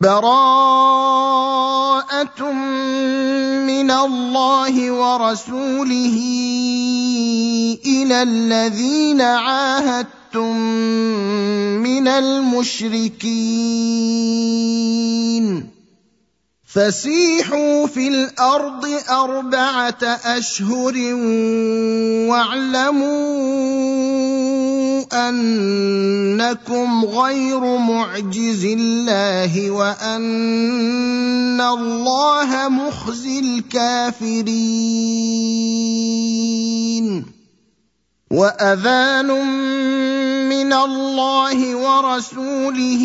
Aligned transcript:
براءة 0.00 1.22
من 3.66 3.90
الله 3.90 4.90
ورسوله 4.90 6.16
إلى 7.86 8.22
الذين 8.22 9.20
عاهدتم 9.20 10.56
من 11.82 12.08
المشركين. 12.08 13.58
فسيحوا 16.74 17.86
في 17.86 18.08
الأرض 18.08 18.86
أربعة 19.10 20.02
أشهر 20.24 20.94
واعلموا 22.30 23.88
أنكم 25.12 27.04
غير 27.04 27.60
معجز 27.78 28.64
الله 28.64 29.70
وأن 29.70 31.60
الله 31.60 32.68
مخزي 32.68 33.38
الكافرين. 33.38 34.58
واذان 38.30 39.26
من 40.48 40.72
الله 40.72 41.76
ورسوله 41.76 43.04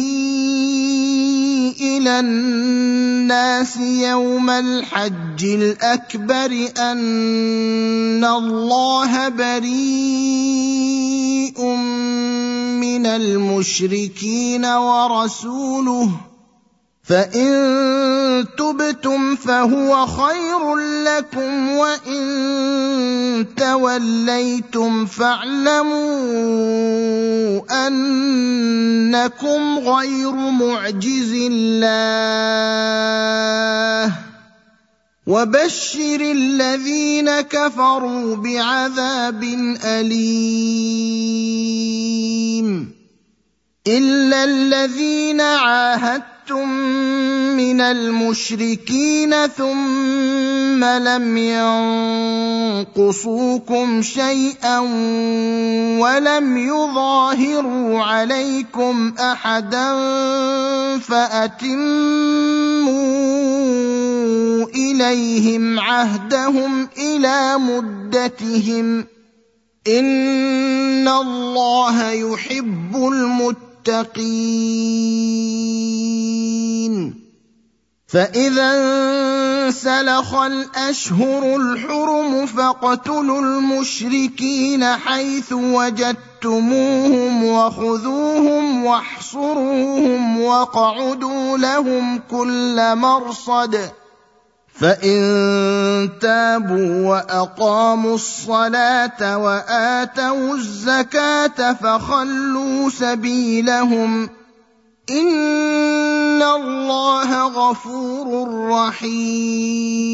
إلى 1.81 2.20
الناس 2.20 3.78
يوم 3.78 4.50
الحج 4.50 5.44
الاكبر 5.44 6.52
ان 6.78 8.26
الله 8.26 9.30
بريء 9.30 10.76
من 12.84 13.05
المشركين 13.05 14.66
ورسوله 14.66 16.33
فان 17.03 18.45
تبتم 18.57 19.36
فهو 19.36 20.05
خير 20.05 20.75
لكم 21.03 21.69
وان 21.69 23.45
توليتم 23.58 25.05
فاعلموا 25.05 26.03
انكم 27.88 29.80
غير 29.80 30.31
معجز 30.31 31.33
الله 31.52 32.13
وبشر 35.28 36.22
الذين 36.22 37.41
كفروا 37.41 38.35
بعذاب 38.35 39.44
اليم 39.83 41.33
الا 43.88 44.44
الذين 44.44 45.41
عاهدتم 45.41 46.33
عاهدتم 46.44 46.69
من 47.58 47.81
المشركين 47.81 49.47
ثم 49.47 50.83
لم 50.83 51.38
ينقصوكم 52.88 54.02
شيئا 54.02 54.80
ولم 56.00 56.58
يظاهروا 56.58 58.00
عليكم 58.00 59.13
احدا 59.19 59.94
فاتموا 61.00 61.83
اليهم 64.75 65.80
عهدهم 65.80 66.89
إلى 66.97 67.57
مدتهم 67.57 69.05
ان 69.88 71.07
الله 71.07 72.11
يحب 72.11 72.95
المتقين 72.95 73.72
المتقين 73.88 75.44
فإذا 78.08 78.72
انسلخ 79.67 80.34
الأشهر 80.34 81.56
الحرم 81.56 82.45
فاقتلوا 82.45 83.41
المشركين 83.41 84.85
حيث 84.85 85.53
وجدتموهم 85.53 87.44
وخذوهم 87.44 88.85
واحصروهم 88.85 90.41
واقعدوا 90.41 91.57
لهم 91.57 92.19
كل 92.31 92.96
مرصد. 92.96 93.91
فان 94.73 96.09
تابوا 96.22 97.09
واقاموا 97.09 98.16
الصلاه 98.16 99.38
واتوا 99.38 100.56
الزكاه 100.56 101.73
فخلوا 101.73 102.89
سبيلهم 102.89 104.29
ان 105.09 106.41
الله 106.41 107.47
غفور 107.47 108.47
رحيم 108.69 110.13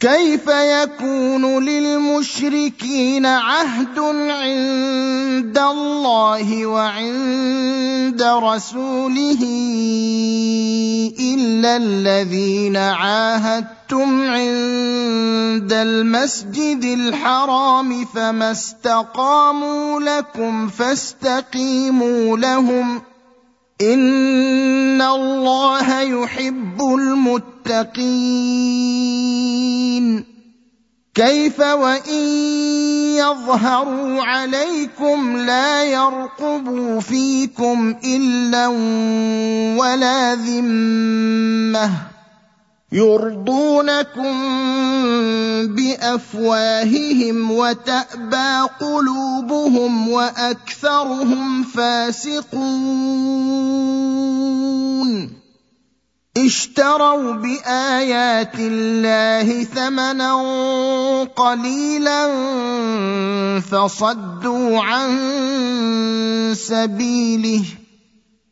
كيف 0.00 0.48
يكون 0.48 1.64
للمشركين 1.64 3.26
عهد 3.26 3.98
عند 4.28 5.58
الله 5.58 6.66
وعند 6.66 8.22
رسوله 8.22 9.42
إلا 11.20 11.76
الذين 11.76 12.76
عاهدتم 12.76 14.20
عند 14.20 15.72
المسجد 15.72 16.84
الحرام 16.84 18.04
فما 18.04 18.50
استقاموا 18.50 20.00
لكم 20.00 20.68
فاستقيموا 20.68 22.38
لهم 22.38 23.02
ان 23.80 25.02
الله 25.02 26.00
يحب 26.00 26.80
المتقين. 26.80 28.56
كيف 31.14 31.60
وان 31.60 32.20
يظهروا 33.16 34.22
عليكم 34.22 35.36
لا 35.36 35.84
يرقبوا 35.84 37.00
فيكم 37.00 37.94
الا 38.04 38.66
ولا 39.78 40.34
ذمه 40.34 42.15
يرضونكم 42.92 44.34
بافواههم 45.66 47.50
وتابى 47.50 48.68
قلوبهم 48.80 50.08
واكثرهم 50.08 51.62
فاسقون 51.64 52.66
اشتروا 56.36 57.32
بايات 57.32 58.54
الله 58.58 59.64
ثمنا 59.64 60.34
قليلا 61.36 62.30
فصدوا 63.60 64.80
عن 64.80 65.10
سبيله 66.54 67.64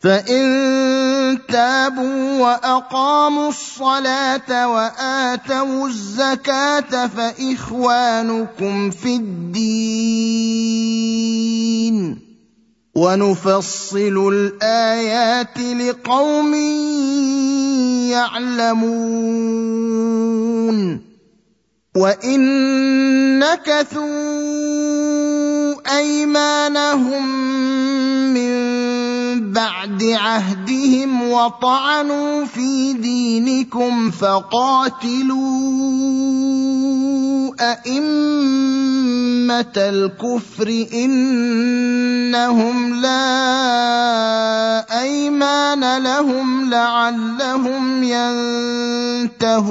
فان 0.00 1.38
تابوا 1.48 2.40
واقاموا 2.40 3.48
الصلاه 3.48 4.68
واتوا 4.68 5.88
الزكاه 5.88 7.06
فاخوانكم 7.06 8.90
في 8.90 9.16
الدين 9.16 10.60
ونفصل 12.94 14.32
الايات 14.32 15.58
لقوم 15.58 16.54
يعلمون 18.10 19.10
وان 21.96 22.40
نكثوا 23.38 24.00
ايمانهم 25.98 27.28
من 28.34 28.99
بعد 29.38 30.02
عهدهم 30.02 31.30
وطعنوا 31.30 32.44
في 32.44 32.92
دينكم 32.92 34.10
فقاتلوا 34.10 35.40
أئمة 37.60 38.96
الكفر 39.76 40.86
إنهم 40.94 42.14
لا 42.94 43.30
أيمان 45.00 46.02
لهم 46.02 46.70
لعلهم 46.70 48.02
ينتهون. 49.32 49.70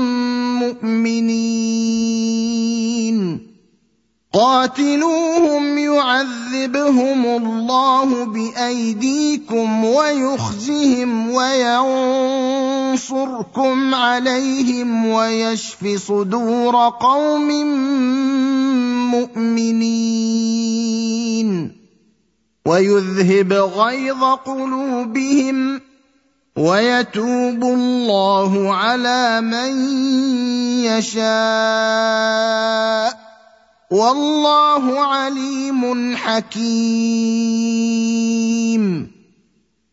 مؤمنين 0.61 2.51
قاتلوهم 4.33 5.77
يعذبهم 5.77 7.25
الله 7.25 8.25
بأيديكم 8.25 9.85
ويخزهم 9.85 11.29
وينصركم 11.31 12.95
عليهم 13.95 15.05
ويشف 15.05 15.87
صدور 16.07 16.75
قوم 16.89 17.47
مؤمنين. 19.11 20.71
ويذهب 22.65 23.53
غيظ 23.53 24.23
قلوبهم 24.23 25.81
ويتوب 26.57 27.63
الله 27.63 28.75
على 28.75 29.41
من 29.41 29.71
يشاء 30.83 31.31
والله 33.91 34.99
عليم 34.99 36.15
حكيم. 36.17 36.81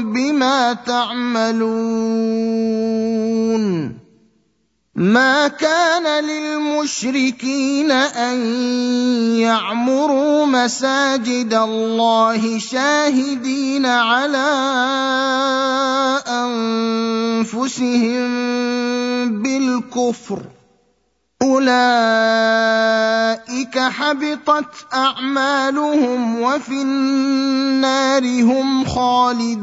بما 0.00 0.72
تعملون 0.72 1.92
ما 4.94 5.48
كان 5.48 6.24
للمشركين 6.24 7.90
أن 7.90 8.38
يعمروا 9.38 10.46
مساجد 10.46 11.54
الله 11.54 12.58
شاهدين 12.58 13.86
على 13.86 14.52
أنفسهم 17.42 18.32
بالكفر 19.42 20.42
أولئك 21.42 21.72
حبطت 23.78 24.86
أعمالهم 24.94 26.40
وفي 26.40 26.82
النار 26.82 28.42
هم 28.42 28.84
خالدون. 28.84 29.62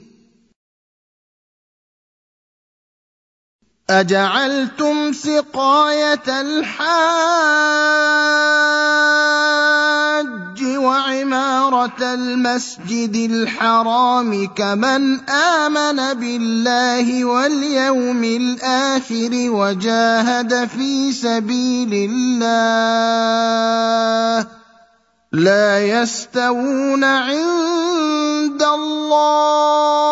أجعلتم 3.91 5.13
سقاية 5.13 6.27
الحاج 6.27 6.91
وعمارة 10.63 12.13
المسجد 12.13 13.15
الحرام 13.31 14.47
كمن 14.55 15.29
آمن 15.29 16.13
بالله 16.13 17.25
واليوم 17.25 18.23
الآخر 18.23 19.29
وجاهد 19.33 20.67
في 20.67 21.11
سبيل 21.11 22.09
الله 22.11 22.47
لا 25.31 25.79
يستوون 25.79 27.03
عند 27.03 28.63
الله 28.63 30.11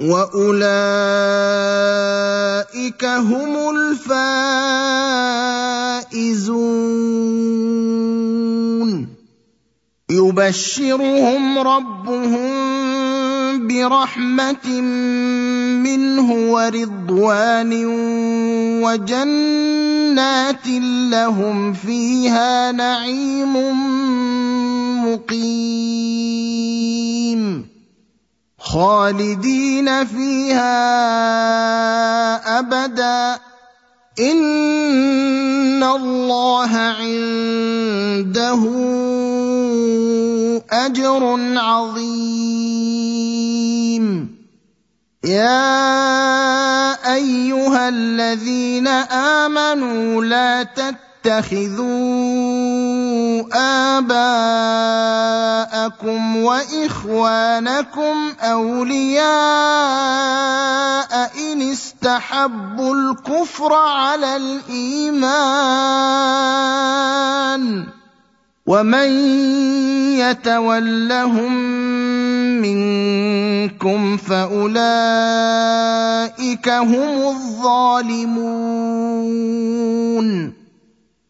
واولئك 0.00 1.04
هم 3.04 3.76
الفائزون. 3.76 4.70
يبشرهم 10.10 11.58
ربهم 11.58 12.50
برحمه 13.68 14.80
منه 15.84 16.28
ورضوان 16.52 17.72
وجنات 18.84 20.66
لهم 21.10 21.72
فيها 21.72 22.72
نعيم 22.72 23.56
مقيم. 25.04 26.10
خالدين 28.60 30.06
فيها 30.06 30.58
أبدا. 32.58 33.38
إن 34.20 35.82
الله 35.82 36.76
عنده 36.76 38.62
أجر 40.70 41.38
عظيم. 41.56 42.50
يا 45.24 45.70
أيها 47.14 47.88
الذين 47.88 48.88
آمنوا 48.88 50.24
لا 50.24 50.62
تتقوا 50.62 51.09
تتخذوا 51.22 52.40
آباءكم 53.98 54.36
وإخوانكم 56.36 58.16
أولياء 58.40 59.30
إن 61.52 61.62
استحبوا 61.62 62.94
الكفر 62.94 63.72
على 63.72 64.36
الإيمان 64.36 65.20
ومن 68.66 69.10
يتولهم 70.18 71.52
منكم 72.62 74.16
فأولئك 74.16 74.78
هم 76.68 77.26
الظالمون 77.28 78.60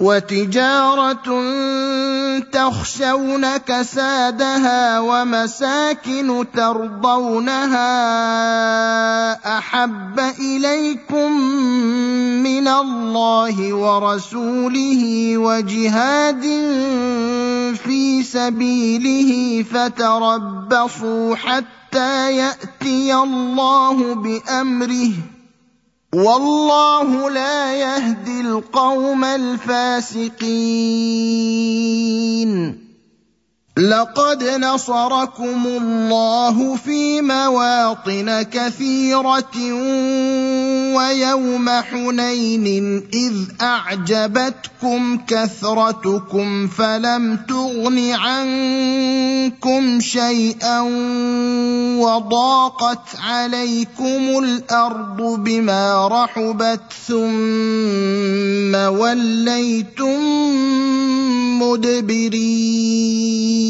وتجارة 0.00 1.28
تخشون 2.52 3.56
كسادها 3.56 5.00
ومساكن 5.00 6.44
ترضونها 6.54 7.88
أحب 9.58 10.20
إليكم 10.40 11.32
من 12.42 12.68
الله 12.68 13.74
ورسوله 13.74 15.32
وجهاد 15.38 16.42
في 17.84 18.22
سبيله 18.22 19.62
فتربصوا 19.62 21.36
حتى 21.36 22.36
يأتي 22.36 23.14
الله 23.14 24.14
بأمره 24.14 25.12
والله 26.14 27.30
لا 27.30 27.74
يهدي 27.74 28.40
القوم 28.40 29.24
الفاسقين. 29.24 30.40
لقد 33.80 34.44
نصركم 34.44 35.66
الله 35.66 36.76
في 36.76 37.20
مواطن 37.20 38.42
كثيرة 38.42 39.56
ويوم 40.96 41.70
حنين 41.70 42.96
إذ 43.12 43.34
أعجبتكم 43.62 45.18
كثرتكم 45.26 46.68
فلم 46.68 47.38
تغن 47.48 48.10
عنكم 48.10 50.00
شيئا 50.00 50.80
وضاقت 52.00 53.16
عليكم 53.22 54.44
الأرض 54.44 55.22
بما 55.22 56.08
رحبت 56.08 56.80
ثم 57.08 58.74
وليتم 58.74 60.20
مدبرين 61.62 63.69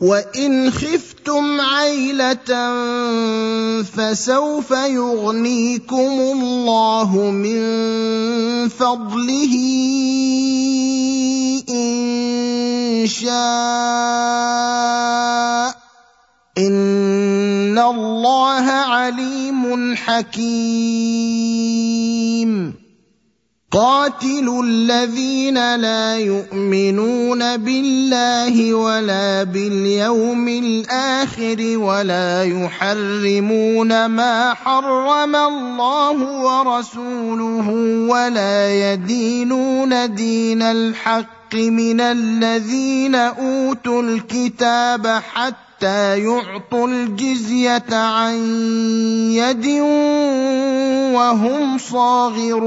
وان 0.00 0.70
خفتم 0.70 1.60
عيله 1.60 2.52
فسوف 3.82 4.70
يغنيكم 4.70 6.20
الله 6.20 7.16
من 7.30 7.60
فضله 8.68 9.54
ان 11.70 13.06
شاء 13.06 13.36
ان 16.58 17.78
الله 17.78 18.64
عليم 18.70 19.96
حكيم 19.96 21.26
قاتلوا 23.70 24.62
الذين 24.62 25.76
لا 25.76 26.16
يؤمنون 26.16 27.56
بالله 27.56 28.74
ولا 28.74 29.42
باليوم 29.42 30.48
الآخر 30.48 31.78
ولا 31.78 32.44
يحرمون 32.44 34.06
ما 34.06 34.54
حرم 34.54 35.36
الله 35.36 36.18
ورسوله 36.42 37.68
ولا 38.10 38.92
يدينون 38.92 40.14
دين 40.14 40.62
الحق 40.62 41.54
من 41.54 42.00
الذين 42.00 43.14
أوتوا 43.14 44.02
الكتاب 44.02 45.06
حتى 45.06 45.65
حتى 45.76 46.18
يعطوا 46.18 46.88
الجزيه 46.88 47.84
عن 47.92 48.34
يد 49.32 49.66
وهم 51.14 51.78
صاغرون 51.78 52.66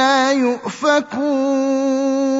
أَنَّىٰ 0.00 0.40
يُؤْفَكُونَ. 0.40 2.39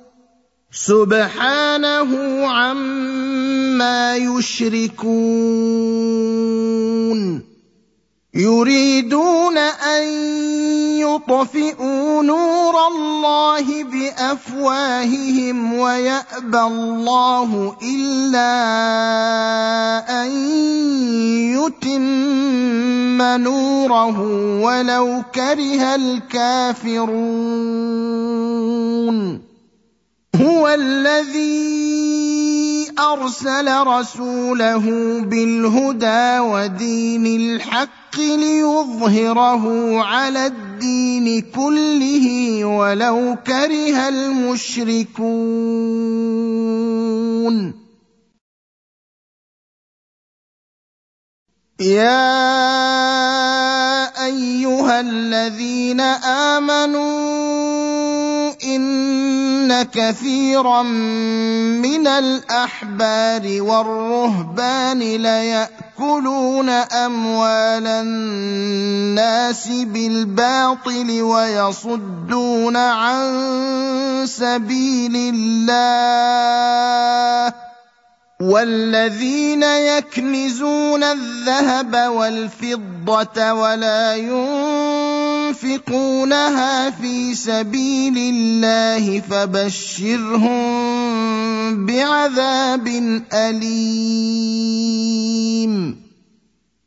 سبحانه 0.71 2.11
عما 2.47 4.15
يشركون. 4.15 5.71
يريدون 8.33 9.57
أن 9.57 10.07
يطفئوا 10.97 12.23
نور 12.23 12.87
الله 12.87 13.83
بأفواههم 13.83 15.73
ويأبى 15.73 16.59
الله 16.59 17.77
إلا 17.83 18.53
أن 20.23 20.31
يتم 21.59 23.21
نوره 23.21 24.19
ولو 24.61 25.23
كره 25.35 25.95
الكافرون. 25.95 27.11
هو 30.35 30.67
الذي 30.67 32.21
أرسل 32.99 33.67
رسوله 33.87 34.85
بالهدى 35.21 36.39
ودين 36.39 37.25
الحق 37.25 38.19
ليظهره 38.19 39.97
على 40.01 40.45
الدين 40.45 41.41
كله 41.41 42.65
ولو 42.65 43.37
كره 43.47 44.07
المشركون. 44.07 45.21
يا 51.79 52.21
أيها 54.25 54.99
الذين 54.99 55.99
آمنوا 55.99 57.90
ان 58.63 59.83
كثيرا 59.83 60.81
من 60.81 62.07
الاحبار 62.07 63.61
والرهبان 63.61 64.99
لياكلون 64.99 66.69
اموال 66.69 67.87
الناس 67.87 69.67
بالباطل 69.67 71.21
ويصدون 71.21 72.77
عن 72.77 73.21
سبيل 74.25 75.15
الله 75.35 76.51
والذين 78.41 79.63
يكنزون 79.63 81.03
الذهب 81.03 82.11
والفضه 82.11 83.53
ولا 83.53 84.15
ينفقونها 85.51 86.89
في 86.89 87.35
سبيل 87.35 88.17
الله 88.17 89.19
فبشرهم 89.19 90.51
بعذاب 91.85 92.87
أليم. 93.33 94.51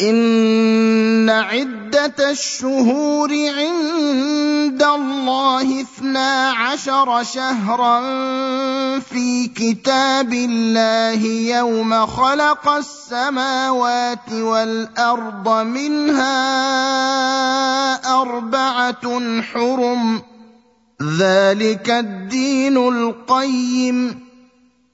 إن 0.00 1.30
عدة 1.30 2.30
الشهور 2.30 3.30
عند 3.30 4.82
الله 4.82 5.80
اثنا 5.80 6.50
عشر 6.50 7.22
شهرا 7.22 8.00
في 8.98 9.46
كتاب 9.48 10.32
الله 10.32 11.24
يوم 11.56 12.06
خلق 12.06 12.68
السماوات 12.68 14.32
والأرض 14.32 15.48
منها 15.48 16.32
أربعة 18.22 19.42
حرم. 19.42 20.22
ذلك 21.18 21.90
الدين 21.90 22.76
القيم. 22.76 24.31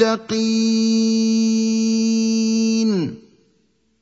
المتقين 0.00 1.26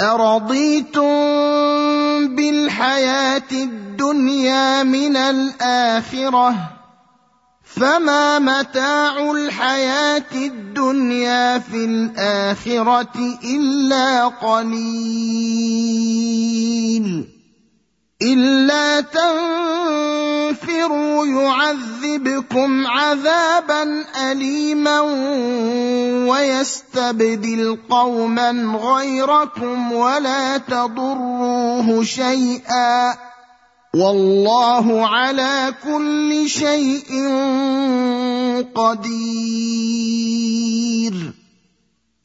ارضيتم 0.00 1.02
بالحياة 2.36 3.50
الدنيا 3.52 4.82
من 4.82 5.16
الاخره 5.16 6.54
فما 7.64 8.38
متاع 8.38 9.30
الحياة 9.30 10.32
الدنيا 10.34 11.58
في 11.58 11.84
الاخره 11.84 13.38
الا 13.44 14.26
قليل 14.26 14.98
الا 18.22 19.00
تنفروا 20.50 20.56
يعذبكم 21.26 22.86
عذابا 22.86 24.04
اليما 24.30 25.00
ويستبدل 26.30 27.78
قوما 27.90 28.50
غيركم 28.82 29.92
ولا 29.92 30.58
تضروه 30.58 32.04
شيئا 32.04 33.14
والله 33.94 35.06
على 35.06 35.74
كل 35.84 36.48
شيء 36.48 37.28
قدير 38.74 39.98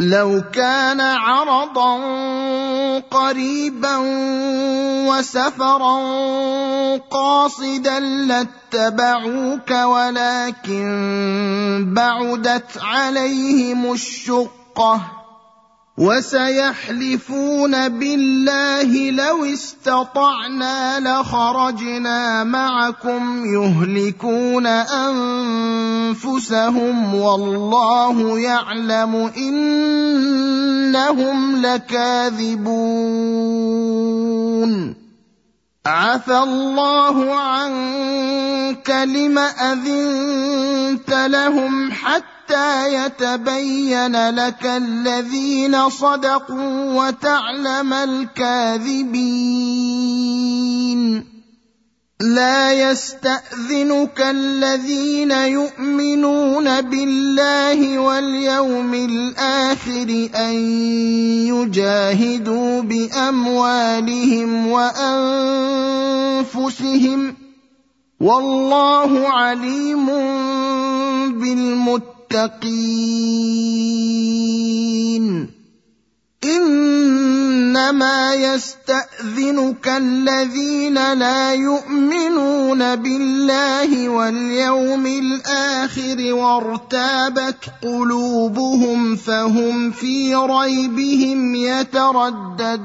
لو 0.00 0.42
كان 0.52 1.00
عرضا 1.00 2.00
قريبا 3.00 3.96
وسفرا 5.08 5.96
قاصدا 6.96 8.00
لاتبعوك 8.00 9.70
ولكن 9.70 10.84
بعدت 11.96 12.78
عليهم 12.82 13.92
الشقة. 13.92 15.23
وسيحلفون 15.98 17.88
بالله 17.88 19.10
لو 19.10 19.44
استطعنا 19.44 21.00
لخرجنا 21.00 22.44
معكم 22.44 23.44
يهلكون 23.54 24.66
أنفسهم 26.06 27.14
والله 27.14 28.38
يعلم 28.38 29.30
إنهم 29.36 30.96
لكاذبون. 31.56 33.04
عفى 35.86 36.38
الله 36.38 37.34
عنك 37.34 38.90
لم 38.90 39.38
أذنت 39.38 41.10
لهم 41.10 41.92
حتى 41.92 42.33
حتى 42.44 42.94
يتبين 42.94 44.30
لك 44.30 44.66
الذين 44.66 45.90
صدقوا 45.90 47.06
وتعلم 47.06 47.92
الكاذبين. 47.92 49.14
لا 52.20 52.90
يستأذنك 52.90 54.20
الذين 54.20 55.30
يؤمنون 55.30 56.80
بالله 56.80 57.98
واليوم 57.98 58.94
الآخر 58.94 60.28
أن 60.36 60.52
يجاهدوا 61.48 62.82
بأموالهم 62.82 64.66
وأنفسهم. 64.66 65.74
والله 68.20 69.28
عليم 69.28 70.06
بالمتقين. 71.40 72.13
المتقين 72.34 73.14
إنما 76.44 78.34
يستأذنك 78.34 79.88
الذين 79.88 81.12
لا 81.12 81.54
يؤمنون 81.54 82.96
بالله 82.96 84.08
واليوم 84.08 85.06
الآخر 85.06 86.34
وارتابت 86.34 87.56
قلوبهم 87.82 89.16
فهم 89.16 89.90
في 89.90 90.34
ريبهم 90.34 91.54
يترددون. 91.54 92.84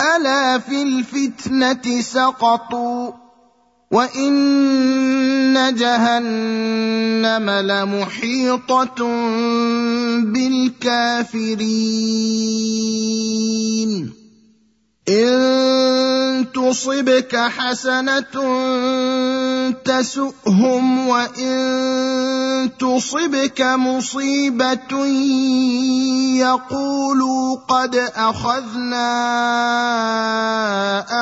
ألا 0.00 0.58
في 0.58 0.82
الفتنة 0.82 2.00
سقطوا 2.00 3.12
وإن 3.90 5.74
جهنم 5.74 7.50
لمحيطة 7.50 9.04
بالكافرين. 10.24 11.44
إن 15.08 16.46
تصبك 16.54 17.36
حسنة 17.36 18.34
تسؤهم 19.84 21.08
وإن 21.08 22.70
تصبك 22.80 23.60
مصيبة 23.60 25.06
يقولوا 26.40 27.56
قد 27.68 27.96
أخذنا 28.16 29.04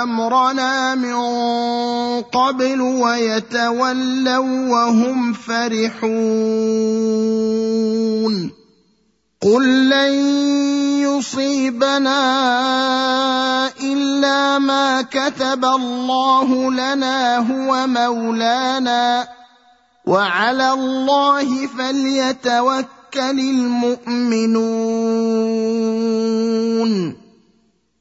أمرنا 0.03 0.95
من 0.95 1.15
قبل 2.23 2.81
ويتولوا 2.81 4.69
وهم 4.71 5.33
فرحون 5.33 6.23
قل 9.43 9.89
لن 9.89 10.15
يصيبنا 11.03 12.19
الا 13.83 14.59
ما 14.59 15.03
كتب 15.03 15.65
الله 15.65 16.71
لنا 16.73 17.37
هو 17.39 17.87
مولانا 17.87 19.29
وعلى 20.07 20.73
الله 20.73 21.67
فليتوكل 21.67 23.39
المؤمنون 23.41 24.43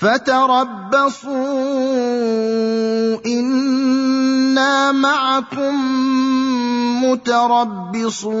فتربصوا 0.00 1.36
إنا 3.26 4.92
معكم 4.92 5.74
متربصون. 7.04 8.40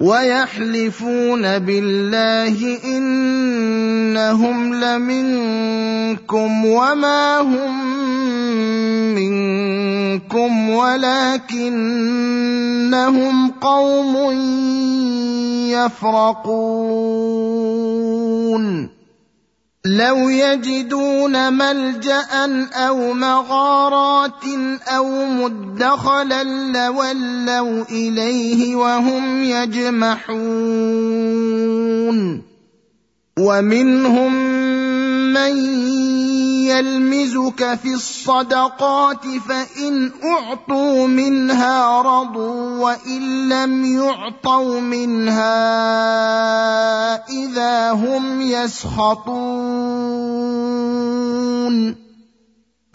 ويحلفون 0.00 1.58
بالله 1.58 2.78
إنهم 2.84 4.74
لمنكم 4.74 6.64
وما 6.66 7.40
هم 7.40 7.94
منكم 9.14 10.70
ولكنهم 10.70 11.70
قوم 13.50 14.16
يفرقون. 15.70 16.64
لو 19.86 20.28
يجدون 20.28 21.52
ملجأ 21.52 22.24
أو 22.72 23.12
مغارات 23.12 24.44
أو 24.88 25.24
مدخلا 25.26 26.44
لولوا 26.72 27.84
إليه 27.90 28.76
وهم 28.76 29.44
يجمحون. 29.44 30.24
ومنهم 33.38 34.34
من 35.32 35.54
يلمزك 36.68 37.74
في 37.74 37.94
الصدقات 37.94 39.26
فإن 39.48 40.12
أعطوا 40.24 41.06
منها 41.06 42.02
رضوا 42.02 42.78
وإن 42.84 43.48
لم 43.48 43.84
يعطوا 43.84 44.80
منها 44.80 45.54
إذا 47.28 47.90
هم 47.90 48.40
يسخطون 48.40 49.24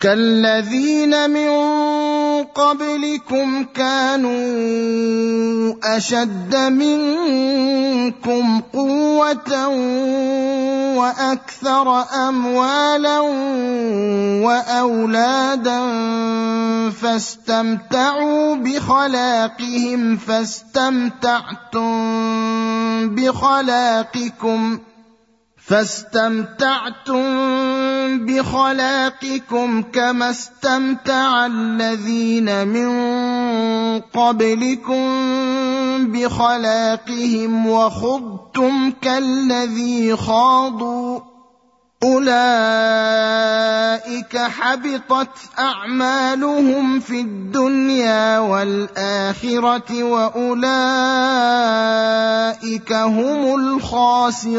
كالذين 0.00 1.30
من 1.30 1.50
قبلكم 2.44 3.64
كانوا 3.74 5.74
أشد 5.96 6.56
منكم 6.56 8.60
قوة 8.72 9.68
وأكثر 10.96 12.04
أموالا 12.28 13.20
وأولادا 14.46 15.80
فاستمتعوا 16.90 18.54
بخلاقهم 18.54 20.16
فاستمتعتم 20.16 21.88
بخلاقكم 23.14 24.78
فاستمتعتم 25.68 27.22
بخلاقكم 28.26 29.82
كما 29.82 30.30
استمتع 30.30 31.46
الذين 31.46 32.68
من 32.68 32.90
قبلكم 34.00 35.04
بخلاقهم 36.12 37.66
وخضتم 37.66 38.92
كالذي 39.02 40.16
خاضوا. 40.16 41.20
أولئك 42.02 42.28
حبطت 44.36 45.28
أعمالهم 45.58 47.00
في 47.00 47.20
الدنيا 47.20 48.38
والآخرة 48.38 50.02
وأولئك 50.02 50.52
هم 52.92 53.54
الخاسرون. 53.60 54.58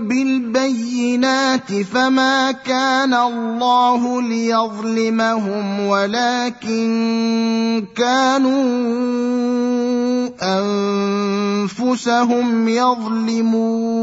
بالبينات 0.00 1.72
فما 1.92 2.52
كان 2.52 3.14
الله 3.14 4.22
ليظلمهم 4.22 5.80
ولكن 5.80 6.82
كانوا 7.96 8.62
أنفسهم 11.62 12.68
يظلمون. 12.68 14.02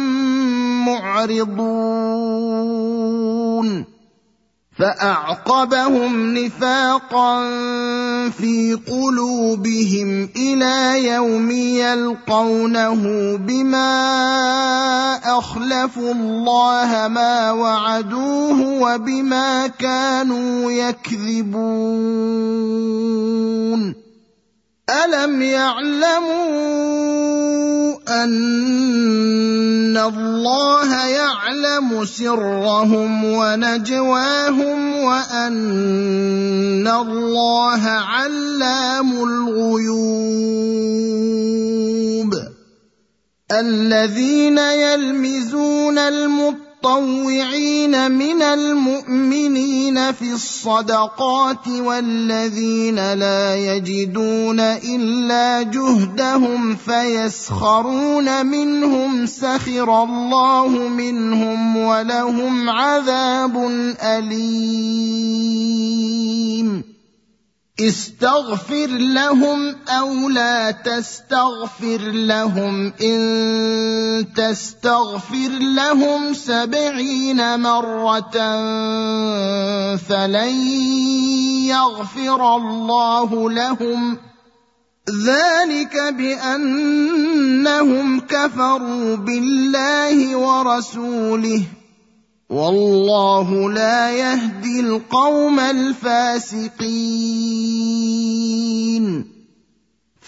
معرضون. 0.85 2.01
فأعقبهم 4.81 6.37
نفاقا 6.37 7.49
في 8.29 8.79
قلوبهم 8.87 10.29
إلى 10.35 11.05
يوم 11.07 11.51
يلقونه 11.51 12.93
بما 13.37 13.91
أخلفوا 15.37 16.11
الله 16.11 17.07
ما 17.07 17.51
وعدوه 17.51 18.81
وبما 18.81 19.67
كانوا 19.67 20.71
يكذبون. 20.71 21.91
الم 24.91 25.41
يعلموا 25.41 26.81
ان 28.23 29.97
الله 29.97 31.07
يعلم 31.07 32.05
سرهم 32.05 33.25
ونجواهم 33.25 34.95
وان 34.95 36.87
الله 36.87 37.81
علام 37.87 39.11
الغيوب 39.11 40.01
الذين 43.51 44.57
يلمزون 44.57 45.97
المطلوب 45.97 46.70
المطوعين 46.85 48.11
من 48.11 48.41
المؤمنين 48.41 50.11
في 50.11 50.33
الصدقات 50.33 51.67
والذين 51.67 53.13
لا 53.13 53.55
يجدون 53.55 54.59
إلا 54.59 55.61
جهدهم 55.61 56.75
فيسخرون 56.75 58.45
منهم 58.45 59.25
سخر 59.25 60.03
الله 60.03 60.67
منهم 60.67 61.77
ولهم 61.77 62.69
عذاب 62.69 63.57
أليم. 64.01 64.51
استغفر 67.87 68.87
لهم 68.87 69.75
أو 69.87 70.29
لا 70.29 70.71
تستغفر 70.71 72.01
لهم. 72.11 72.93
إن 73.01 74.27
تستغفر 74.35 75.49
لهم 75.59 76.33
سبعين 76.33 77.59
مرة 77.59 78.31
فلن 79.95 80.55
يغفر 81.67 82.55
الله 82.55 83.51
لهم. 83.51 84.17
ذلك 85.25 86.13
بأنهم 86.13 88.19
كفروا 88.19 89.15
بالله 89.15 90.35
ورسوله. 90.35 91.63
والله 92.51 93.71
لا 93.71 94.11
يهدي 94.11 94.79
القوم 94.79 95.59
الفاسقين. 95.59 96.71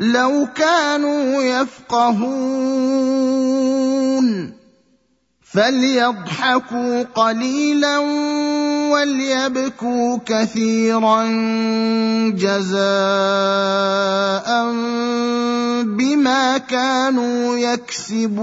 لو 0.00 0.48
كانوا 0.56 1.42
يفقهون 1.42 2.92
فليضحكوا 5.52 7.02
قليلا 7.02 7.98
وليبكوا 8.92 10.18
كثيرا 10.26 11.24
جزاء 12.30 12.82
بما 15.84 16.58
كانوا 16.58 17.56
يكسبون. 17.56 18.42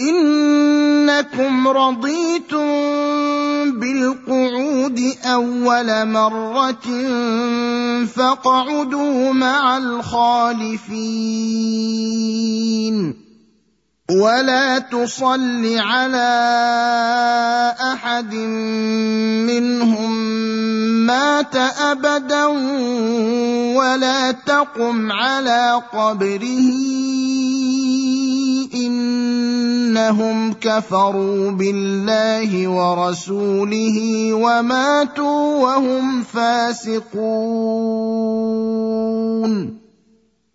إنكم 0.00 1.68
رضيتم 1.68 2.58
بالقعود 3.80 5.00
أول 5.24 6.08
مرة 6.08 6.86
فاقعدوا 8.06 9.32
مع 9.32 9.76
الخالفين. 9.76 10.84
ولا 14.10 14.78
تصل 14.92 15.64
على 15.80 16.32
أحد 17.80 18.34
منهم 19.48 20.12
مات 21.06 21.56
أبدا 21.56 22.44
ولا 23.76 24.32
تقم 24.32 25.12
على 25.12 25.82
قبره 25.92 26.68
إنهم 28.74 30.52
كفروا 30.52 31.50
بالله 31.50 32.68
ورسوله 32.68 34.28
وماتوا 34.32 35.62
وهم 35.64 36.22
فاسقون. 36.22 37.14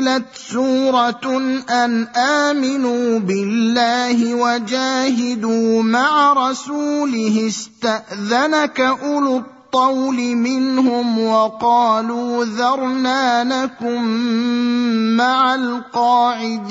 انزلت 0.00 0.24
سورة 0.34 1.38
أن 1.70 2.06
آمنوا 2.16 3.18
بالله 3.18 4.34
وجاهدوا 4.34 5.82
مع 5.82 6.32
رسوله 6.32 7.48
استأذنك 7.48 8.80
أولو 8.80 9.38
الطول 9.38 10.16
منهم 10.36 11.18
وقالوا 11.18 12.44
ذرنا 12.44 13.44
نكن 13.44 14.02
مع 15.16 15.54
القاعدين. 15.54 16.70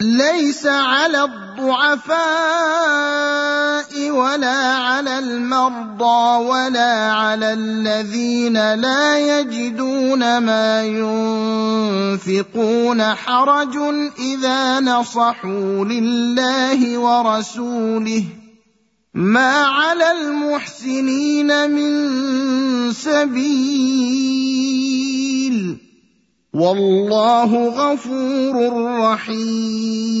ليس 0.00 0.66
على 0.66 1.24
الضعفاء 1.24 2.20
ولا 4.10 4.76
على 4.76 5.18
المرضى 5.18 6.44
ولا 6.44 7.12
على 7.12 7.52
الذين 7.52 8.74
لا 8.74 9.18
يجدون 9.18 10.38
ما 10.38 10.84
ينفقون 12.16 13.02
حرج 13.02 13.76
إذا 14.18 14.80
نصحوا 14.80 15.84
لله 15.84 16.98
ورسوله. 16.98 18.24
ما 19.14 19.62
على 19.62 20.12
المحسنين 20.12 21.70
من 21.70 22.92
سبيل 22.92 24.99
والله 26.54 27.68
غفور 27.68 28.54
رحيم. 29.00 30.20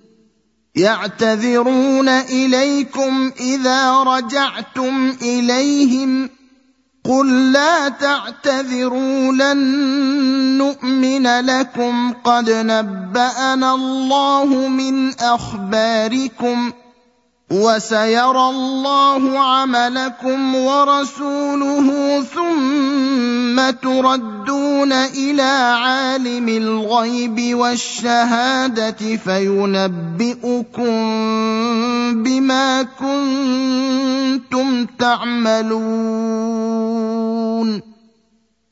يعتذرون 0.75 2.09
إليكم 2.09 3.31
إذا 3.39 4.03
رجعتم 4.03 5.15
إليهم 5.21 6.29
قل 7.03 7.51
لا 7.51 7.89
تعتذروا 7.89 9.31
لن 9.31 9.57
نؤمن 10.57 11.27
لكم. 11.27 12.13
قد 12.23 12.49
نبأنا 12.49 13.75
الله 13.75 14.67
من 14.67 15.19
أخباركم. 15.19 16.71
وسيرى 17.51 18.49
الله 18.49 19.39
عملكم 19.39 20.55
ورسوله 20.55 22.21
ثم 22.23 23.69
تردون 23.69 24.93
إلى 24.93 25.75
عالم 25.83 26.49
الغيب 26.49 27.55
والشهادة 27.55 29.15
فينبئكم 29.25 30.93
بما 32.23 32.83
كنتم 32.83 34.85
تعملون. 34.99 35.81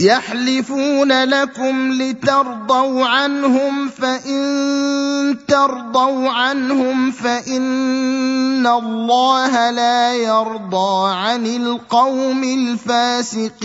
يحلفون 0.00 1.24
لكم 1.24 1.92
لترضوا 1.92 3.06
عنهم 3.06 3.88
فإن 3.88 5.36
ترضوا 5.48 6.30
عنهم 6.30 7.10
فإن 7.10 8.66
الله 8.66 9.70
لا 9.70 10.14
يرضى 10.14 11.14
عن 11.14 11.46
القوم 11.46 12.44
الفاسقين. 12.44 13.64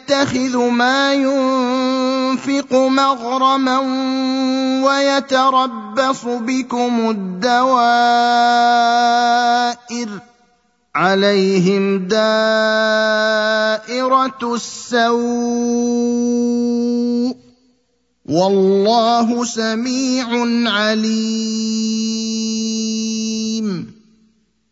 يتخذ 0.11 0.57
ما 0.57 1.13
ينفق 1.13 2.73
مغرما 2.75 3.79
ويتربص 4.83 6.25
بكم 6.25 7.09
الدوائر 7.09 7.69
عليهم 10.95 12.07
دائرة 12.07 12.21
السوء 14.43 15.11
والله 18.25 19.45
سميع 19.45 20.27
عليم 20.71 22.01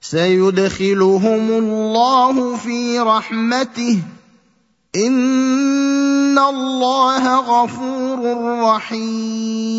سيدخلهم 0.00 1.50
الله 1.50 2.56
في 2.56 2.98
رحمته. 2.98 3.98
إن 4.96 6.38
الله 6.38 7.40
غفور 7.40 8.20
رحيم. 8.62 9.78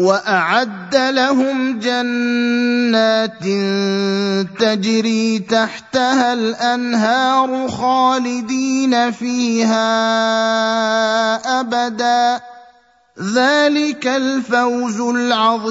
وأعد 0.00 0.96
لهم 0.96 1.78
جنات 1.78 3.44
تجري 4.58 5.38
تحتها 5.38 6.32
الأنهار 6.32 7.68
خالدين 7.68 9.10
فيها 9.10 9.90
أبدا. 11.60 12.40
ذلك 13.34 14.06
الفوز 14.06 15.00
العظيم. 15.00 15.70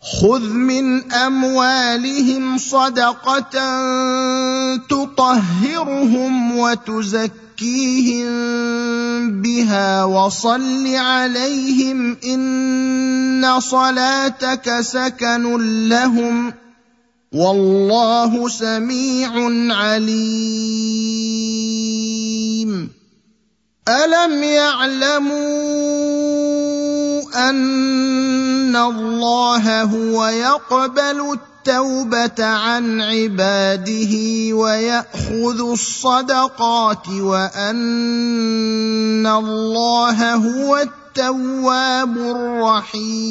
خذ 0.00 0.42
من 0.42 1.12
اموالهم 1.12 2.58
صدقه 2.58 3.50
تطهرهم 4.90 6.58
وتزكيهم 6.58 8.28
بها 9.42 10.04
وصل 10.04 10.86
عليهم 10.94 12.16
ان 12.24 13.60
صلاتك 13.60 14.80
سكن 14.80 15.88
لهم 15.88 16.54
والله 17.32 18.48
سميع 18.48 19.30
عليم 19.74 20.78
الم 23.88 24.42
يعلموا 24.42 25.98
أن 27.34 28.76
الله 28.76 29.82
هو 29.82 30.26
يقبل 30.26 31.38
التوبة 31.68 32.44
عن 32.44 33.00
عباده 33.00 34.14
ويأخذ 34.52 35.70
الصدقات 35.70 37.08
وأن 37.08 37.76
الله 39.26 40.34
هو 40.34 40.76
التواب 40.76 42.18
الرحيم. 42.18 43.28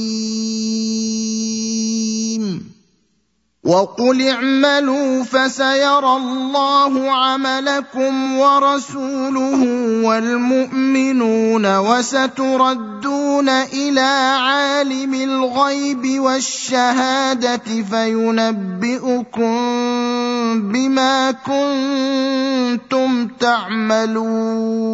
وقل 3.67 4.27
اعملوا 4.27 5.23
فسيرى 5.23 6.15
الله 6.15 7.11
عملكم 7.11 8.37
ورسوله 8.37 9.61
والمؤمنون 10.07 11.77
وستردون 11.77 13.49
إلى 13.49 14.35
عالم 14.39 15.13
الغيب 15.13 16.19
والشهادة 16.19 17.67
فينبئكم 17.91 19.51
بما 20.71 21.31
كنتم 21.31 23.27
تعملون. 23.27 24.87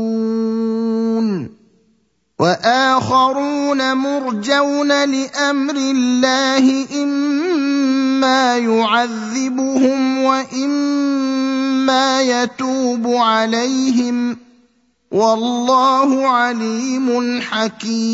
وآخرون 2.39 3.93
مرجون 3.97 4.87
لأمر 4.87 5.75
الله 5.75 6.85
اما 8.23 8.57
يعذبهم 8.57 10.23
واما 10.23 11.91
يتوب 12.21 13.07
عليهم 13.07 14.37
والله 15.11 16.27
عليم 16.27 17.41
حكيم 17.41 18.13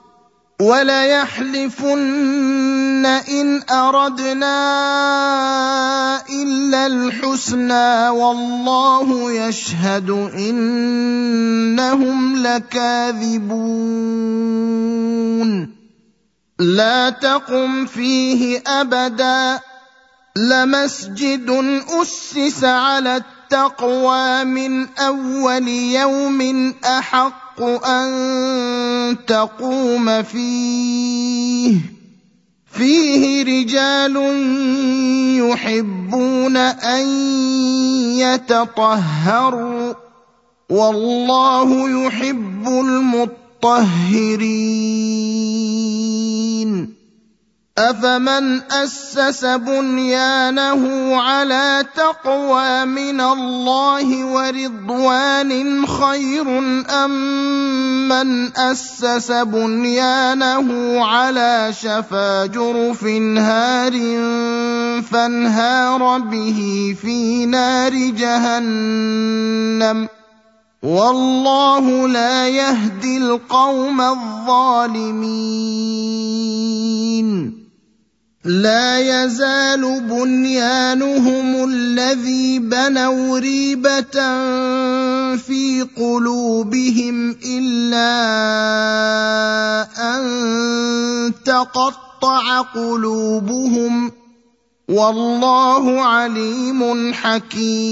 وليحلفن 0.61 2.01
إن 3.05 3.61
أردنا 3.71 4.57
إلا 6.29 6.87
الحسنى 6.87 8.09
والله 8.09 9.31
يشهد 9.31 10.09
إنهم 10.37 12.17
لكاذبون. 12.47 13.51
لا 16.59 17.09
تقم 17.09 17.85
فيه 17.85 18.63
أبدا. 18.67 19.59
لمسجد 20.35 21.49
أسس 22.01 22.63
على 22.63 23.15
التقوى 23.15 24.43
من 24.43 24.87
أول 24.97 25.67
يوم 25.67 26.73
أحق 26.85 27.40
أن 27.59 29.17
تقوم 29.27 30.23
فيه. 30.23 31.77
فيه 32.71 33.43
رجال 33.43 34.15
يحبون 35.49 36.57
أن 36.57 37.07
يتطهروا. 38.17 39.93
والله 40.69 42.05
يحب 42.05 42.67
المطهرين. 42.67 43.41
افمن 47.77 48.61
اسس 48.71 49.45
بنيانه 49.45 51.15
على 51.21 51.85
تقوى 51.95 52.85
من 52.85 53.21
الله 53.21 54.25
ورضوان 54.25 55.87
خير 55.87 56.47
ام 56.89 57.11
من 58.09 58.57
اسس 58.57 59.31
بنيانه 59.31 60.67
على 61.05 61.73
شفا 61.81 62.45
جرف 62.45 63.03
هار 63.37 63.91
فانهار 65.01 66.19
به 66.19 66.95
في 67.01 67.45
نار 67.45 67.93
جهنم 68.11 69.41
والله 70.83 72.07
لا 72.07 72.47
يهدي 72.47 73.17
القوم 73.17 74.01
الظالمين. 74.01 75.61
لا 78.45 78.99
يزال 78.99 80.01
بنيانهم 80.01 81.69
الذي 81.69 82.59
بنوا 82.59 83.39
ريبة 83.39 84.17
في 85.37 85.87
قلوبهم 85.97 87.37
إلا 87.45 88.17
أن 90.17 90.23
تقطع 91.45 92.61
قلوبهم. 92.61 94.11
والله 94.89 96.01
عليم 96.01 97.13
حكيم. 97.13 97.91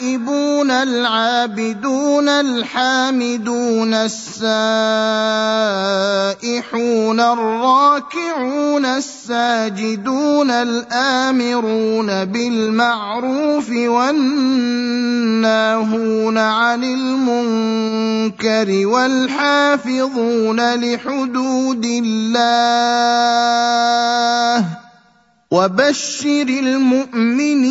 التائبون 0.00 0.70
العابدون 0.70 2.28
الحامدون 2.28 3.94
السائحون 3.94 4.40
الراكعون 7.20 8.86
الساجدون 8.86 10.50
الآمرون 10.50 12.24
بالمعروف 12.24 13.70
والناهون 13.70 14.78
عن 16.38 16.84
المنكر 16.84 18.86
والحافظون 18.86 20.74
لحدود 20.74 21.84
الله 21.84 22.40
وبشر 25.50 26.48
المؤمنين. 26.48 27.70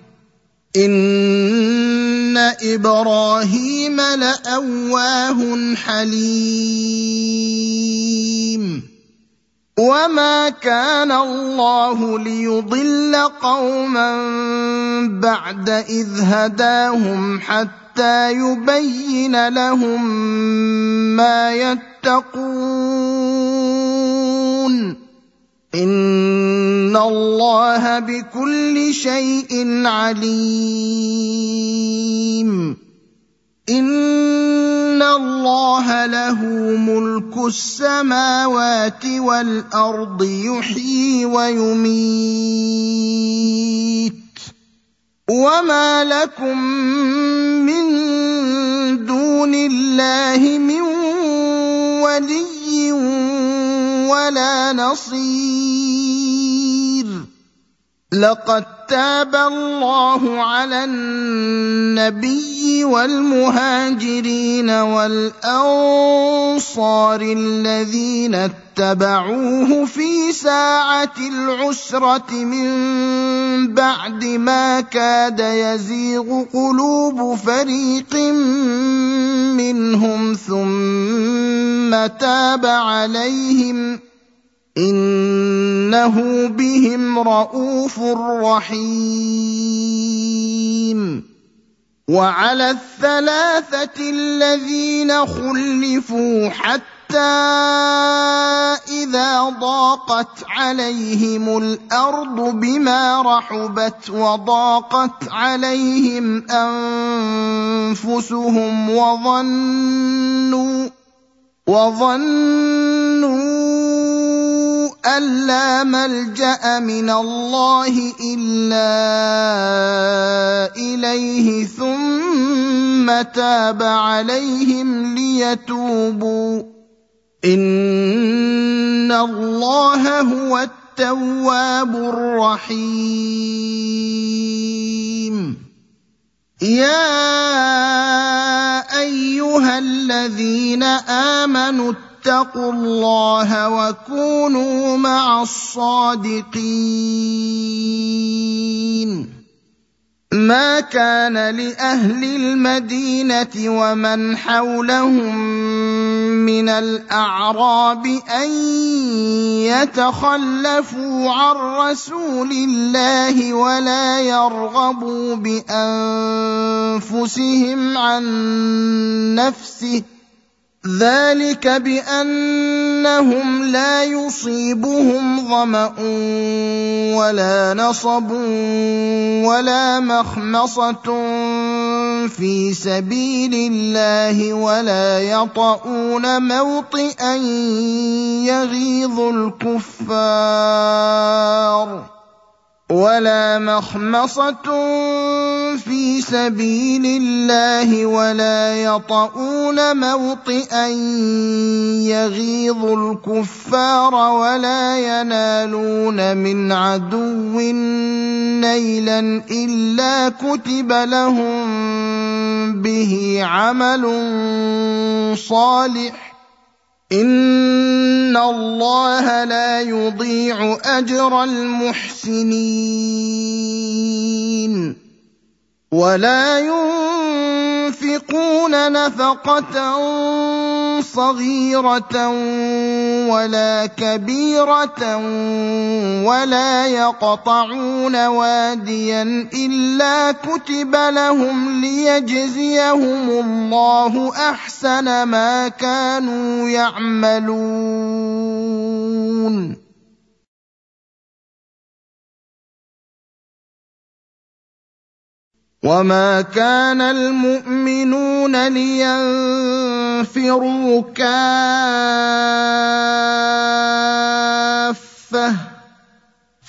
ان 0.75 2.37
إبراهيم 2.63 4.01
لاواه 4.01 5.75
حليم 5.75 6.91
وما 9.79 10.49
كان 10.49 11.11
الله 11.11 12.19
ليضل 12.19 13.15
قوما 13.41 14.11
بعد 15.21 15.69
اذ 15.69 16.07
هداهم 16.21 17.39
حتى 17.39 18.31
يبين 18.31 19.47
لهم 19.47 20.09
ما 21.15 21.53
يتقون 21.53 22.61
ان 26.91 26.97
الله 26.97 27.99
بكل 27.99 28.93
شيء 28.93 29.83
عليم. 29.87 30.27
ان 33.69 35.01
الله 35.01 36.05
له 36.05 36.45
ملك 36.75 37.37
السماوات 37.47 39.05
والارض 39.05 40.23
يحيي 40.23 41.25
ويميت. 41.25 42.11
وما 45.29 46.03
لكم 46.03 46.57
من 47.63 47.85
دون 49.05 49.55
الله 49.55 50.57
من 50.59 50.81
ولي 52.03 52.91
ولا 54.11 54.73
نصير. 54.73 55.31
لقد 58.13 58.65
تاب 58.87 59.35
الله 59.35 60.43
على 60.43 60.83
النبي 60.83 62.83
والمهاجرين 62.83 64.69
والأنصار 64.69 65.61
الذين 67.21 68.35
اتبعوه 68.35 69.85
في 69.85 70.31
ساعة 70.31 71.13
العسرة 71.19 72.31
من 72.31 72.67
بعد 73.73 74.25
ما 74.25 74.81
كاد 74.81 75.39
يزيغ 75.39 76.43
قلوب 76.53 77.35
فريق 77.35 78.15
منهم 79.55 80.33
ثم 80.33 82.07
تاب 82.19 82.65
عليهم 82.65 84.10
انه 84.77 86.47
بهم 86.47 87.19
رءوف 87.19 87.99
رحيم 88.43 88.81
وعلى 92.09 92.71
الثلاثه 92.71 94.09
الذين 94.09 95.25
خلفوا 95.25 96.49
حتى 96.49 97.17
اذا 98.89 99.49
ضاقت 99.49 100.43
عليهم 100.49 101.57
الأرض 101.57 102.55
بما 102.55 103.21
رحبت 103.21 104.09
وضاقت 104.09 105.29
عليهم 105.31 106.45
انفسهم 107.91 108.89
وظنوا 108.89 110.89
وظنوا 111.67 113.41
أن 115.17 115.47
لا 115.47 115.83
ملجأ 115.83 116.79
من 116.79 117.09
الله 117.09 118.13
إلا 118.33 118.91
إليه 120.75 121.65
ثم 121.65 123.21
تاب 123.33 123.83
عليهم 123.83 125.15
ليتوبوا. 125.15 126.61
إن 127.45 129.11
الله 129.11 130.21
هو 130.21 130.57
التواب 130.57 131.95
الرحيم. 131.95 133.21
يا 136.61 137.01
أيها 138.99 139.79
الذين 139.79 140.83
آمنوا 141.43 141.93
اتقوا 141.93 142.73
الله 142.73 143.69
وكونوا 143.69 144.97
مع 144.97 145.41
الصادقين. 145.41 146.51
ما 150.33 150.79
كان 150.79 151.33
لأهل 151.33 152.23
المدينة 152.23 153.55
ومن 153.57 154.37
حولهم 154.37 155.61
من 156.41 156.69
الأعراب 156.69 158.05
أن 158.41 158.51
يتخلفوا 159.71 161.31
عن 161.31 161.55
رسول 161.55 162.51
الله 162.51 163.53
ولا 163.53 164.21
يرغبوا 164.21 165.35
بأنفسهم 166.95 167.97
عن 167.97 168.23
نفسه 169.35 170.03
ذلك 170.81 171.67
بأنهم 171.67 173.63
لا 173.63 174.03
يصيبهم 174.03 175.47
ظما 175.47 175.93
ولا 177.15 177.73
نصب 177.73 178.31
ولا 179.45 179.99
مخمصة 179.99 181.05
في 182.27 182.73
سبيل 182.73 183.71
الله 183.71 184.53
ولا 184.53 185.19
يطؤون 185.21 186.47
موطئا 186.47 187.35
يغيظ 188.45 189.19
الكفار. 189.19 190.11
ولا 192.91 193.59
مخمصة 193.59 194.67
في 195.77 196.21
سبيل 196.21 197.05
الله 197.05 198.05
ولا 198.05 198.83
يطؤون 198.83 199.97
موطئا 199.97 200.87
يغيظ 202.11 202.85
الكفار 202.85 204.15
ولا 204.15 204.97
ينالون 204.99 206.37
من 206.37 206.71
عدو 206.71 207.59
نيلا 208.59 209.19
إلا 209.51 210.29
كتب 210.29 210.91
لهم 210.91 211.61
به 212.81 213.39
عمل 213.43 214.03
صالح 215.37 216.30
ان 217.11 218.37
الله 218.37 219.43
لا 219.43 219.81
يضيع 219.81 220.77
اجر 220.85 221.43
المحسنين 221.43 222.61
ولا 225.91 226.59
ينفقون 227.91 228.91
نفقه 228.91 230.01
صغيره 231.01 232.27
ولا 233.31 233.85
كبيرة 233.85 235.17
ولا 236.25 236.87
يقطعون 236.87 238.25
واديا 238.27 239.23
إلا 239.53 240.31
كتب 240.31 240.95
لهم 240.95 241.81
ليجزيهم 241.81 243.29
الله 243.29 244.31
أحسن 244.49 245.23
ما 245.23 245.67
كانوا 245.67 246.69
يعملون. 246.69 247.51
وما 255.83 256.41
كان 256.41 257.01
المؤمنون 257.01 258.67
لينفروا 258.67 260.23
كافه 261.15 261.31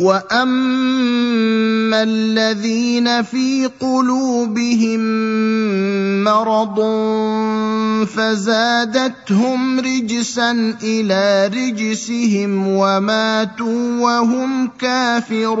واما 0.00 2.02
الذين 2.02 3.22
في 3.22 3.70
قلوبهم 3.80 5.00
مرض 6.24 6.80
فزادتهم 8.06 9.80
رجسا 9.80 10.74
إلى 10.82 11.50
رجسهم 11.54 12.68
وماتوا 12.68 14.00
وهم 14.00 14.70
كافرون. 14.78 15.60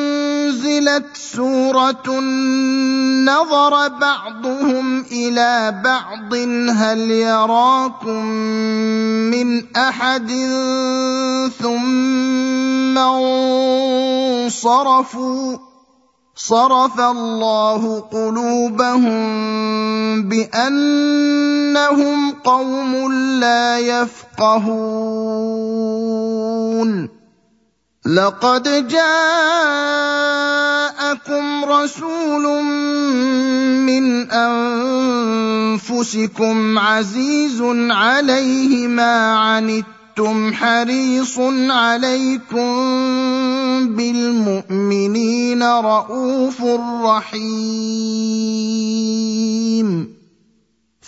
أنزلت 0.65 1.17
سورة 1.17 2.19
نظر 3.25 3.87
بعضهم 3.87 5.05
إلى 5.11 5.81
بعض. 5.83 6.33
هل 6.69 7.11
يراكم 7.11 8.25
من 9.31 9.75
أحد؟ 9.75 10.31
ثم 11.59 12.97
انصرفوا. 14.47 15.57
صرف 16.35 16.99
الله 16.99 17.99
قلوبهم 17.99 19.21
بأنهم 20.29 22.31
قوم 22.31 23.13
لا 23.39 23.79
يفقهون. 23.79 24.81
لقد 28.05 28.87
جاءكم 28.87 29.05
رسول 31.65 32.63
من 33.85 34.31
أنفسكم 35.71 36.79
عزيز 36.79 37.61
عليه 37.91 38.87
ما 38.87 39.35
عنتم 39.37 40.53
حريص 40.53 41.39
عليكم 41.69 42.71
بالمؤمنين 43.95 45.63
رءوف 45.63 46.61
رحيم. 47.03 47.61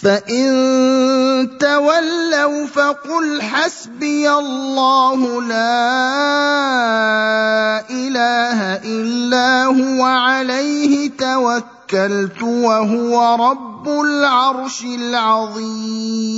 فان 0.03 1.57
تولوا 1.59 2.65
فقل 2.65 3.41
حسبي 3.41 4.29
الله 4.31 5.41
لا 5.41 5.89
اله 7.89 8.75
الا 8.83 9.65
هو 9.65 10.03
عليه 10.03 11.11
توكلت 11.17 12.43
وهو 12.43 13.35
رب 13.49 13.87
العرش 13.87 14.83
العظيم 14.83 16.33